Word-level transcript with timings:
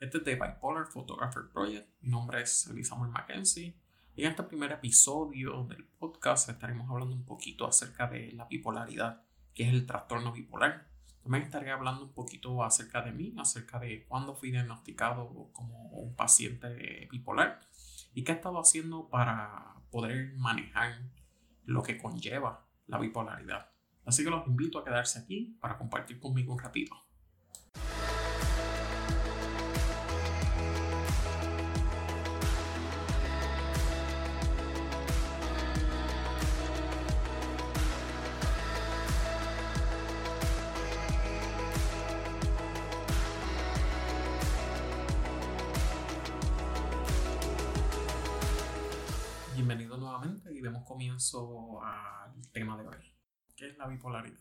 Este 0.00 0.18
es 0.18 0.24
de 0.24 0.36
Bipolar 0.36 0.86
Photographer 0.86 1.48
Project. 1.52 1.88
Mi 2.02 2.10
nombre 2.10 2.40
es 2.40 2.70
Samuel 2.84 3.10
Mackenzie. 3.10 3.74
Y 4.14 4.22
en 4.22 4.30
este 4.30 4.44
primer 4.44 4.70
episodio 4.70 5.64
del 5.64 5.84
podcast 5.84 6.48
estaremos 6.48 6.88
hablando 6.88 7.16
un 7.16 7.24
poquito 7.24 7.66
acerca 7.66 8.06
de 8.06 8.30
la 8.30 8.44
bipolaridad, 8.44 9.24
que 9.54 9.64
es 9.64 9.70
el 9.70 9.86
trastorno 9.86 10.30
bipolar. 10.30 10.86
También 11.24 11.42
estaré 11.42 11.72
hablando 11.72 12.04
un 12.04 12.12
poquito 12.12 12.62
acerca 12.62 13.02
de 13.02 13.10
mí, 13.10 13.34
acerca 13.38 13.80
de 13.80 14.04
cuándo 14.06 14.36
fui 14.36 14.52
diagnosticado 14.52 15.50
como 15.52 15.88
un 15.88 16.14
paciente 16.14 17.08
bipolar 17.10 17.58
y 18.14 18.22
qué 18.22 18.30
he 18.30 18.34
estado 18.36 18.60
haciendo 18.60 19.08
para 19.08 19.74
poder 19.90 20.32
manejar 20.36 21.10
lo 21.64 21.82
que 21.82 21.98
conlleva 21.98 22.68
la 22.86 22.98
bipolaridad. 22.98 23.72
Así 24.04 24.22
que 24.22 24.30
los 24.30 24.46
invito 24.46 24.78
a 24.78 24.84
quedarse 24.84 25.18
aquí 25.18 25.58
para 25.60 25.76
compartir 25.76 26.20
conmigo 26.20 26.52
un 26.52 26.60
ratito. 26.60 26.94
Demos 50.78 50.86
comienzo 50.86 51.82
al 51.82 52.50
tema 52.52 52.76
de 52.76 52.86
hoy. 52.86 53.14
¿Qué 53.56 53.68
es 53.68 53.78
la 53.78 53.88
bipolaridad? 53.88 54.38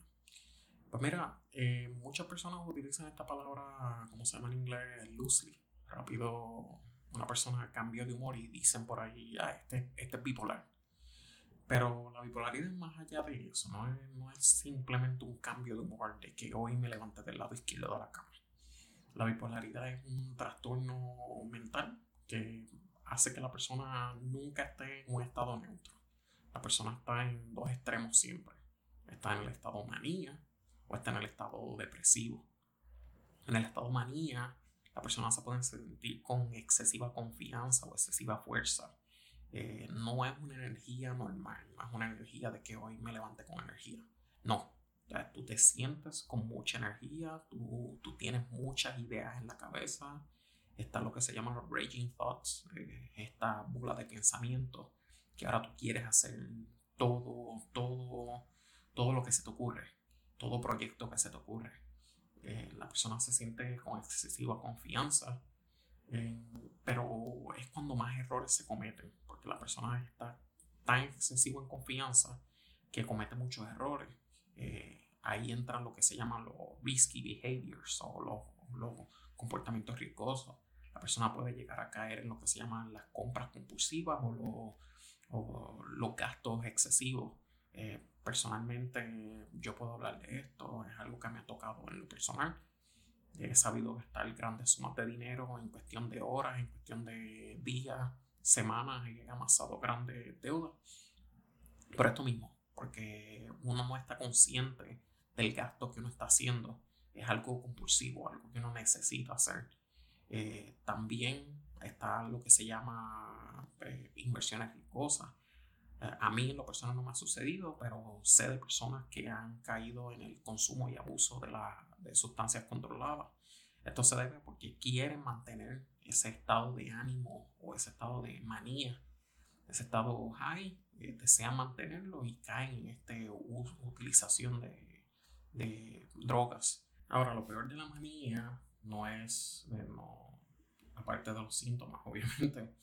Pues 0.90 1.02
mira, 1.02 1.42
eh, 1.52 1.90
muchas 1.98 2.28
personas 2.28 2.60
utilizan 2.68 3.08
esta 3.08 3.26
palabra, 3.26 4.06
como 4.10 4.24
se 4.24 4.38
llama 4.38 4.52
en 4.52 4.60
inglés, 4.60 5.10
loosely. 5.12 5.60
Rápido, 5.88 6.82
una 7.14 7.26
persona 7.26 7.72
cambia 7.72 8.06
de 8.06 8.14
humor 8.14 8.38
y 8.38 8.48
dicen 8.50 8.86
por 8.86 9.00
ahí, 9.00 9.36
ah, 9.40 9.52
este, 9.52 9.92
este 9.96 10.18
es 10.18 10.24
bipolar. 10.24 10.70
Pero 11.68 12.12
la 12.12 12.22
bipolaridad 12.22 12.68
es 12.68 12.78
más 12.78 12.98
allá 13.00 13.24
de 13.24 13.50
eso, 13.50 13.70
no 13.72 13.88
es, 13.92 14.16
no 14.16 14.32
es 14.32 14.46
simplemente 14.46 15.26
un 15.26 15.38
cambio 15.38 15.76
de 15.76 15.82
humor 15.82 16.20
de 16.20 16.34
que 16.36 16.54
hoy 16.54 16.78
me 16.78 16.88
levanté 16.88 17.24
del 17.24 17.40
lado 17.40 17.54
izquierdo 17.54 17.94
de 17.94 18.00
la 18.00 18.12
cama. 18.12 18.30
La 19.16 19.26
bipolaridad 19.26 19.90
es 19.90 20.06
un 20.06 20.36
trastorno 20.38 21.16
mental 21.50 22.00
que 22.28 22.70
hace 23.06 23.34
que 23.34 23.42
la 23.42 23.52
persona 23.52 24.14
nunca 24.22 24.64
esté 24.64 25.02
en 25.02 25.16
un 25.16 25.24
estado 25.24 25.58
neutro. 25.58 25.97
La 26.58 26.62
persona 26.64 26.98
está 26.98 27.30
en 27.30 27.54
dos 27.54 27.70
extremos 27.70 28.18
siempre 28.18 28.58
está 29.08 29.36
en 29.36 29.44
el 29.44 29.50
estado 29.50 29.86
manía 29.86 30.42
o 30.88 30.96
está 30.96 31.12
en 31.12 31.18
el 31.18 31.26
estado 31.26 31.76
depresivo. 31.78 32.50
En 33.46 33.58
el 33.58 33.66
estado 33.66 33.92
manía, 33.92 34.58
la 34.96 35.02
persona 35.04 35.30
se 35.30 35.44
puede 35.44 35.62
sentir 35.62 36.24
con 36.24 36.52
excesiva 36.56 37.14
confianza 37.14 37.86
o 37.86 37.94
excesiva 37.94 38.40
fuerza. 38.40 38.98
Eh, 39.52 39.88
no 39.92 40.26
es 40.26 40.36
una 40.40 40.56
energía 40.56 41.14
normal, 41.14 41.64
no 41.76 41.88
es 41.88 41.94
una 41.94 42.08
energía 42.08 42.50
de 42.50 42.64
que 42.64 42.76
hoy 42.76 42.98
me 42.98 43.14
levante 43.14 43.46
con 43.46 43.64
energía. 43.64 44.04
No, 44.44 44.74
tú 45.36 45.46
te 45.46 45.60
sientes 45.60 46.24
con 46.24 46.48
mucha 46.48 46.80
energía, 46.80 47.40
tú, 47.52 48.00
tú, 48.04 48.18
tienes 48.18 48.50
muchas 48.50 48.98
ideas 48.98 49.40
en 49.40 49.46
la 49.46 49.58
cabeza, 49.58 50.26
está 50.76 51.02
lo 51.02 51.12
que 51.12 51.22
se 51.22 51.34
llama 51.34 51.54
los 51.54 51.70
raging 51.70 52.16
thoughts, 52.16 52.68
eh, 52.76 53.12
esta 53.16 53.62
bola 53.62 53.94
de 53.94 54.06
pensamiento 54.06 54.97
que 55.38 55.46
ahora 55.46 55.62
tú 55.62 55.70
quieres 55.78 56.06
hacer 56.06 56.50
todo, 56.98 57.62
todo 57.72 58.48
todo 58.98 59.14
lo 59.14 59.22
que 59.22 59.32
se 59.32 59.44
te 59.44 59.52
ocurre, 59.52 59.88
todo 60.38 60.60
proyecto 60.60 61.08
que 61.08 61.20
se 61.20 61.30
te 61.30 61.38
ocurre. 61.38 61.72
Eh, 62.42 62.72
la 62.78 62.88
persona 62.88 63.20
se 63.20 63.32
siente 63.32 63.78
con 63.78 64.00
excesiva 64.00 64.60
confianza, 64.60 65.40
eh, 66.08 66.44
pero 66.84 67.54
es 67.56 67.68
cuando 67.68 67.96
más 67.96 68.18
errores 68.18 68.52
se 68.56 68.66
cometen, 68.66 69.14
porque 69.28 69.48
la 69.48 69.60
persona 69.60 70.04
está 70.04 70.40
tan 70.84 71.04
excesiva 71.04 71.62
en 71.62 71.68
confianza 71.68 72.42
que 72.92 73.06
comete 73.06 73.36
muchos 73.36 73.68
errores. 73.68 74.10
Eh, 74.56 75.12
ahí 75.22 75.52
entran 75.52 75.84
lo 75.84 75.94
que 75.94 76.02
se 76.02 76.16
llaman 76.16 76.46
los 76.46 76.82
risky 76.82 77.22
behaviors 77.22 78.00
o 78.02 78.20
los, 78.20 78.80
los 78.80 79.10
comportamientos 79.36 80.00
riesgosos. 80.00 80.58
La 80.96 81.02
persona 81.02 81.36
puede 81.36 81.54
llegar 81.54 81.80
a 81.82 81.92
caer 81.92 82.22
en 82.22 82.30
lo 82.30 82.40
que 82.40 82.48
se 82.48 82.58
llaman 82.58 82.94
las 82.94 83.06
compras 83.14 83.52
compulsivas 83.52 84.18
o, 84.24 84.32
los, 84.32 84.88
o 85.30 85.84
los 85.90 86.16
gastos 86.16 86.66
excesivos 86.66 87.34
personalmente 88.28 89.48
yo 89.54 89.74
puedo 89.74 89.94
hablar 89.94 90.20
de 90.20 90.40
esto, 90.40 90.84
es 90.84 91.00
algo 91.00 91.18
que 91.18 91.30
me 91.30 91.40
ha 91.40 91.46
tocado 91.46 91.86
en 91.88 92.00
lo 92.00 92.10
personal. 92.10 92.60
He 93.40 93.56
sabido 93.56 93.96
gastar 93.96 94.34
grandes 94.34 94.72
sumas 94.72 94.98
de 94.98 95.06
dinero 95.06 95.58
en 95.58 95.70
cuestión 95.70 96.10
de 96.10 96.20
horas, 96.22 96.60
en 96.60 96.68
cuestión 96.68 97.06
de 97.06 97.58
días, 97.64 98.12
semanas, 98.42 99.08
y 99.08 99.22
he 99.22 99.30
amasado 99.30 99.80
grandes 99.80 100.42
deudas. 100.42 100.74
Por 101.96 102.06
esto 102.06 102.22
mismo, 102.22 102.54
porque 102.76 103.50
uno 103.64 103.88
no 103.88 103.96
está 103.96 104.18
consciente 104.18 105.02
del 105.38 105.54
gasto 105.54 105.90
que 105.90 106.02
uno 106.02 106.10
está 106.10 106.26
haciendo. 106.26 106.82
Es 107.14 107.30
algo 107.30 107.62
compulsivo, 107.62 108.28
algo 108.28 108.52
que 108.52 108.60
uno 108.60 108.74
necesita 108.74 109.36
hacer. 109.36 109.70
Eh, 110.28 110.76
también 110.84 111.62
está 111.82 112.24
lo 112.24 112.42
que 112.42 112.50
se 112.50 112.66
llama 112.66 113.68
eh, 113.82 114.12
inversiones 114.16 114.74
riesgosas 114.74 115.30
eh, 116.02 116.12
a 116.20 116.30
mí 116.30 116.52
en 116.52 116.58
lo 116.58 116.66
personal 116.66 116.96
no 116.96 117.04
me 117.04 117.12
ha 117.12 117.16
sucedido, 117.16 117.78
pero 117.80 118.20
sé 118.24 118.50
de 118.50 118.58
personas 118.58 119.06
que 119.10 119.30
han 119.30 119.62
caído 119.62 120.12
en 120.12 120.22
el 120.22 120.42
consumo 120.42 120.90
y 120.90 120.98
abuso 120.98 121.40
de, 121.40 121.50
la, 121.50 121.88
de 121.98 122.14
sustancias 122.14 122.66
controladas. 122.66 123.28
Esto 123.84 124.04
se 124.04 124.16
debe 124.16 124.40
porque 124.40 124.78
quieren 124.78 125.24
mantener 125.24 125.88
ese 126.02 126.30
estado 126.30 126.74
de 126.74 126.92
ánimo 126.92 127.52
o 127.60 127.74
ese 127.74 127.90
estado 127.90 128.22
de 128.22 128.40
manía, 128.42 129.02
ese 129.68 129.84
estado 129.84 130.30
high, 130.32 130.78
eh, 131.00 131.14
desean 131.18 131.56
mantenerlo 131.56 132.26
y 132.26 132.36
caen 132.36 132.80
en 132.80 132.88
esta 132.90 133.14
utilización 133.80 134.62
de, 134.62 135.04
de, 135.54 136.10
drogas. 136.16 136.86
Ahora, 137.10 137.34
lo 137.34 137.48
peor 137.48 137.70
de 137.70 137.76
la 137.76 137.88
manía 137.88 138.62
no 138.84 139.08
es, 139.08 139.68
eh, 139.72 139.86
no, 139.88 140.27
aparte 141.08 141.34
de 141.34 141.40
los 141.40 141.56
síntomas, 141.56 142.02
obviamente, 142.06 142.76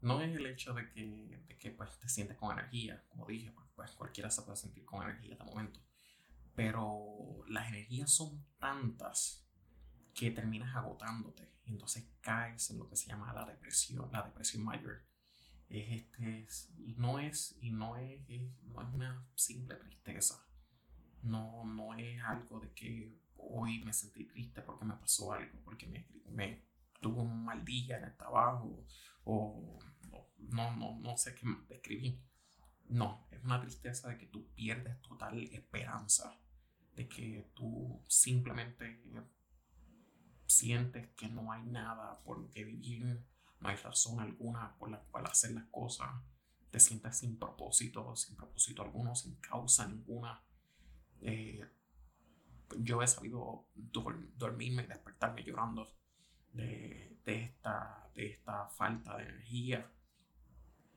no 0.00 0.20
es 0.20 0.36
el 0.36 0.46
hecho 0.46 0.74
de 0.74 0.90
que, 0.90 1.44
de 1.46 1.56
que 1.56 1.70
pues, 1.70 1.98
te 1.98 2.08
sientes 2.08 2.36
con 2.36 2.58
energía, 2.58 3.04
como 3.08 3.26
dije, 3.26 3.52
pues, 3.52 3.68
pues, 3.74 3.92
cualquiera 3.92 4.30
se 4.30 4.42
puede 4.42 4.56
sentir 4.56 4.84
con 4.84 5.02
energía 5.02 5.36
de 5.36 5.44
momento, 5.44 5.80
pero 6.54 7.44
las 7.48 7.68
energías 7.68 8.10
son 8.10 8.44
tantas 8.58 9.44
que 10.12 10.32
terminas 10.32 10.74
agotándote, 10.74 11.52
entonces 11.66 12.04
caes 12.20 12.70
en 12.70 12.78
lo 12.78 12.88
que 12.88 12.96
se 12.96 13.06
llama 13.06 13.32
la 13.32 13.44
depresión, 13.44 14.10
la 14.10 14.22
depresión 14.22 14.64
mayor. 14.64 15.04
Es 15.68 16.02
este, 16.02 16.48
y 16.78 16.94
no 16.94 17.18
es, 17.18 17.56
y 17.60 17.70
no 17.70 17.96
es, 17.96 18.20
no 18.62 18.82
es 18.82 18.94
una 18.94 19.28
simple 19.34 19.76
tristeza, 19.76 20.42
no, 21.22 21.64
no 21.64 21.94
es 21.94 22.20
algo 22.22 22.58
de 22.58 22.72
que 22.72 23.20
hoy 23.36 23.84
me 23.84 23.92
sentí 23.92 24.24
triste 24.24 24.62
porque 24.62 24.86
me 24.86 24.94
pasó 24.96 25.32
algo, 25.32 25.60
porque 25.62 25.86
me, 25.86 26.08
me 26.30 26.67
tuve 27.00 27.22
un 27.22 27.44
mal 27.44 27.64
día 27.64 27.98
en 27.98 28.04
el 28.04 28.16
trabajo 28.16 28.84
o, 29.24 29.78
no, 30.38 30.76
no, 30.76 30.98
no 30.98 31.16
sé 31.16 31.34
qué 31.34 31.46
describir. 31.68 32.22
No, 32.88 33.26
es 33.30 33.44
una 33.44 33.60
tristeza 33.60 34.08
de 34.08 34.18
que 34.18 34.26
tú 34.26 34.48
pierdes 34.54 35.00
total 35.02 35.42
esperanza, 35.52 36.40
de 36.94 37.08
que 37.08 37.50
tú 37.54 38.02
simplemente 38.08 39.02
sientes 40.46 41.10
que 41.10 41.28
no 41.28 41.52
hay 41.52 41.62
nada 41.64 42.20
por 42.24 42.38
lo 42.38 42.50
que 42.50 42.64
vivir, 42.64 43.22
no 43.60 43.68
hay 43.68 43.76
razón 43.76 44.20
alguna 44.20 44.74
por 44.78 44.90
la 44.90 45.00
cual 45.00 45.26
hacer 45.26 45.52
las 45.52 45.66
cosas, 45.66 46.08
te 46.70 46.80
sientes 46.80 47.18
sin 47.18 47.38
propósito, 47.38 48.14
sin 48.16 48.36
propósito 48.36 48.82
alguno, 48.82 49.14
sin 49.14 49.36
causa 49.36 49.86
ninguna. 49.86 50.42
Eh, 51.20 51.60
yo 52.78 53.02
he 53.02 53.06
sabido 53.06 53.68
dormirme 53.74 54.84
y 54.84 54.86
despertarme 54.86 55.42
llorando 55.42 55.86
de, 56.52 57.18
esta, 57.24 58.10
de 58.14 58.26
esta 58.26 58.68
falta 58.68 59.16
de 59.16 59.24
energía. 59.24 59.90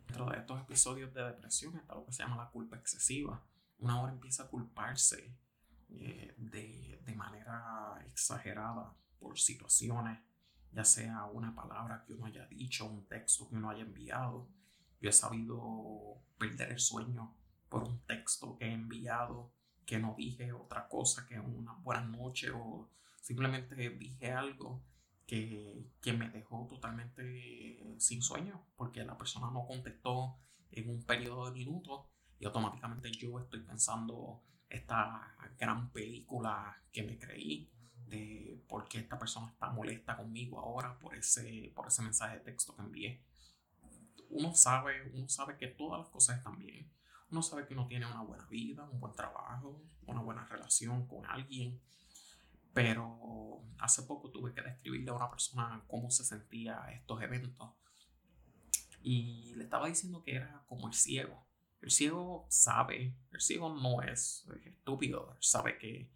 Dentro 0.07 0.29
de 0.29 0.37
estos 0.37 0.61
episodios 0.61 1.13
de 1.13 1.23
depresión 1.23 1.75
está 1.77 1.95
lo 1.95 2.05
que 2.05 2.11
se 2.11 2.23
llama 2.23 2.43
la 2.43 2.49
culpa 2.49 2.77
excesiva. 2.77 3.41
Una 3.79 4.01
hora 4.01 4.11
empieza 4.11 4.43
a 4.43 4.47
culparse 4.47 5.33
eh, 5.89 6.33
de, 6.37 7.01
de 7.05 7.15
manera 7.15 8.03
exagerada 8.07 8.93
por 9.19 9.39
situaciones, 9.39 10.19
ya 10.71 10.85
sea 10.85 11.25
una 11.25 11.53
palabra 11.55 12.03
que 12.05 12.13
uno 12.13 12.25
haya 12.25 12.45
dicho, 12.47 12.85
un 12.85 13.05
texto 13.07 13.49
que 13.49 13.55
uno 13.55 13.69
haya 13.69 13.83
enviado. 13.83 14.47
Yo 14.99 15.09
he 15.09 15.13
sabido 15.13 16.21
perder 16.37 16.71
el 16.71 16.79
sueño 16.79 17.35
por 17.69 17.83
un 17.83 17.99
texto 18.01 18.57
que 18.57 18.65
he 18.65 18.73
enviado, 18.73 19.51
que 19.85 19.99
no 19.99 20.15
dije 20.17 20.51
otra 20.53 20.87
cosa 20.87 21.25
que 21.25 21.39
una 21.39 21.73
buena 21.73 22.03
noche 22.03 22.51
o 22.51 22.89
simplemente 23.21 23.75
dije 23.75 24.31
algo 24.31 24.81
que, 26.01 26.13
me 26.13 26.29
dejó 26.29 26.67
totalmente 26.67 27.95
sin 27.97 28.21
sueño, 28.21 28.65
porque 28.75 29.05
la 29.05 29.17
persona 29.17 29.49
no 29.49 29.65
contestó 29.65 30.37
en 30.71 30.89
un 30.89 31.03
periodo 31.03 31.45
de 31.45 31.51
minutos 31.53 32.05
y 32.37 32.45
automáticamente 32.45 33.09
yo 33.11 33.39
estoy 33.39 33.61
pensando 33.61 34.43
esta 34.67 35.33
gran 35.57 35.89
película 35.91 36.75
que 36.91 37.03
me 37.03 37.17
creí 37.17 37.71
de 38.07 38.61
por 38.67 38.89
qué 38.89 38.99
esta 38.99 39.17
persona 39.17 39.49
está 39.49 39.69
molesta 39.69 40.17
conmigo 40.17 40.59
ahora 40.59 40.99
por 40.99 41.15
ese, 41.15 41.71
por 41.73 41.87
ese 41.87 42.01
mensaje 42.01 42.39
de 42.39 42.43
texto 42.43 42.75
que 42.75 42.81
envié. 42.81 43.23
Uno 44.29 44.53
sabe, 44.53 45.11
uno 45.13 45.29
sabe 45.29 45.57
que 45.57 45.67
todas 45.67 46.01
las 46.01 46.09
cosas 46.09 46.39
están 46.39 46.57
bien. 46.57 46.91
Uno 47.29 47.41
sabe 47.41 47.65
que 47.65 47.73
uno 47.73 47.87
tiene 47.87 48.05
una 48.05 48.21
buena 48.21 48.45
vida, 48.47 48.83
un 48.83 48.99
buen 48.99 49.13
trabajo, 49.13 49.81
una 50.07 50.21
buena 50.21 50.45
relación 50.45 51.07
con 51.07 51.25
alguien. 51.25 51.79
Pero 52.73 53.61
hace 53.79 54.03
poco 54.03 54.29
tuve 54.31 54.53
que 54.53 54.61
describirle 54.61 55.11
a 55.11 55.15
una 55.15 55.29
persona 55.29 55.83
cómo 55.87 56.09
se 56.09 56.23
sentía 56.23 56.85
estos 56.91 57.21
eventos. 57.21 57.69
Y 59.01 59.53
le 59.55 59.63
estaba 59.63 59.87
diciendo 59.87 60.23
que 60.23 60.35
era 60.35 60.63
como 60.67 60.87
el 60.87 60.93
ciego. 60.93 61.45
El 61.81 61.89
ciego 61.89 62.45
sabe, 62.49 63.15
el 63.31 63.41
ciego 63.41 63.73
no 63.73 64.03
es 64.03 64.47
estúpido, 64.65 65.35
sabe 65.39 65.79
que 65.79 66.11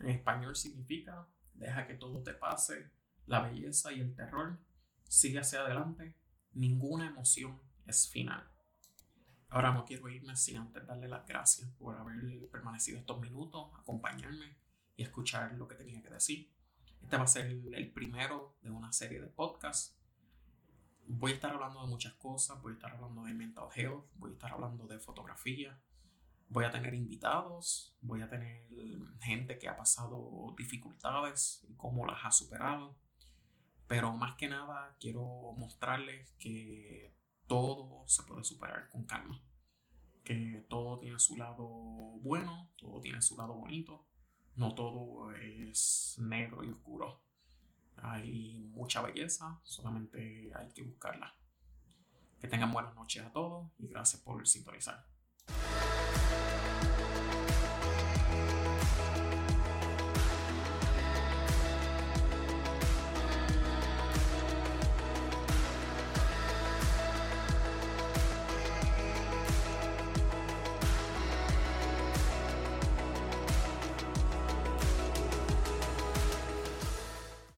En 0.00 0.08
español 0.08 0.56
significa, 0.56 1.26
deja 1.54 1.86
que 1.86 1.94
todo 1.94 2.22
te 2.22 2.32
pase, 2.32 2.90
la 3.26 3.40
belleza 3.40 3.92
y 3.92 4.00
el 4.00 4.14
terror, 4.14 4.58
sigue 5.04 5.38
hacia 5.38 5.60
adelante, 5.60 6.14
ninguna 6.52 7.06
emoción 7.06 7.60
es 7.86 8.08
final. 8.08 8.48
Ahora 9.50 9.72
no 9.72 9.84
quiero 9.84 10.08
irme 10.08 10.36
sin 10.36 10.58
antes 10.58 10.86
darle 10.86 11.08
las 11.08 11.26
gracias 11.26 11.68
por 11.70 11.96
haber 11.96 12.48
permanecido 12.50 12.98
estos 12.98 13.20
minutos, 13.20 13.70
acompañarme 13.78 14.56
y 14.96 15.02
escuchar 15.02 15.54
lo 15.54 15.66
que 15.66 15.74
tenía 15.74 16.02
que 16.02 16.10
decir. 16.10 16.50
Este 17.02 17.16
va 17.16 17.24
a 17.24 17.26
ser 17.26 17.46
el 17.46 17.90
primero 17.90 18.56
de 18.62 18.70
una 18.70 18.92
serie 18.92 19.20
de 19.20 19.26
podcasts. 19.26 19.96
Voy 21.06 21.32
a 21.32 21.34
estar 21.34 21.52
hablando 21.52 21.82
de 21.82 21.88
muchas 21.88 22.12
cosas, 22.14 22.62
voy 22.62 22.72
a 22.72 22.74
estar 22.76 22.92
hablando 22.92 23.24
de 23.24 23.34
mental 23.34 23.68
health, 23.74 24.04
voy 24.14 24.30
a 24.30 24.34
estar 24.34 24.52
hablando 24.52 24.86
de 24.86 25.00
fotografía, 25.00 25.76
voy 26.50 26.64
a 26.64 26.70
tener 26.70 26.94
invitados, 26.94 27.96
voy 28.02 28.22
a 28.22 28.28
tener 28.28 28.66
gente 29.20 29.58
que 29.58 29.68
ha 29.68 29.76
pasado 29.76 30.52
dificultades 30.58 31.64
y 31.68 31.74
cómo 31.74 32.04
las 32.04 32.24
ha 32.24 32.30
superado. 32.30 32.96
Pero 33.86 34.12
más 34.12 34.36
que 34.36 34.48
nada 34.48 34.96
quiero 35.00 35.54
mostrarles 35.56 36.32
que 36.38 37.14
todo 37.46 38.04
se 38.06 38.24
puede 38.24 38.44
superar 38.44 38.88
con 38.90 39.04
calma. 39.04 39.40
Que 40.24 40.66
todo 40.68 40.98
tiene 40.98 41.18
su 41.18 41.36
lado 41.36 41.66
bueno, 41.66 42.70
todo 42.76 43.00
tiene 43.00 43.22
su 43.22 43.36
lado 43.36 43.54
bonito. 43.54 44.06
No 44.56 44.74
todo 44.74 45.32
es 45.32 46.16
negro 46.18 46.64
y 46.64 46.70
oscuro. 46.70 47.22
Hay 47.96 48.58
mucha 48.72 49.02
belleza, 49.02 49.60
solamente 49.62 50.50
hay 50.54 50.72
que 50.72 50.82
buscarla. 50.82 51.36
Que 52.40 52.48
tengan 52.48 52.72
buenas 52.72 52.94
noches 52.94 53.24
a 53.24 53.32
todos 53.32 53.70
y 53.78 53.86
gracias 53.86 54.20
por 54.22 54.46
sintonizar. 54.46 55.06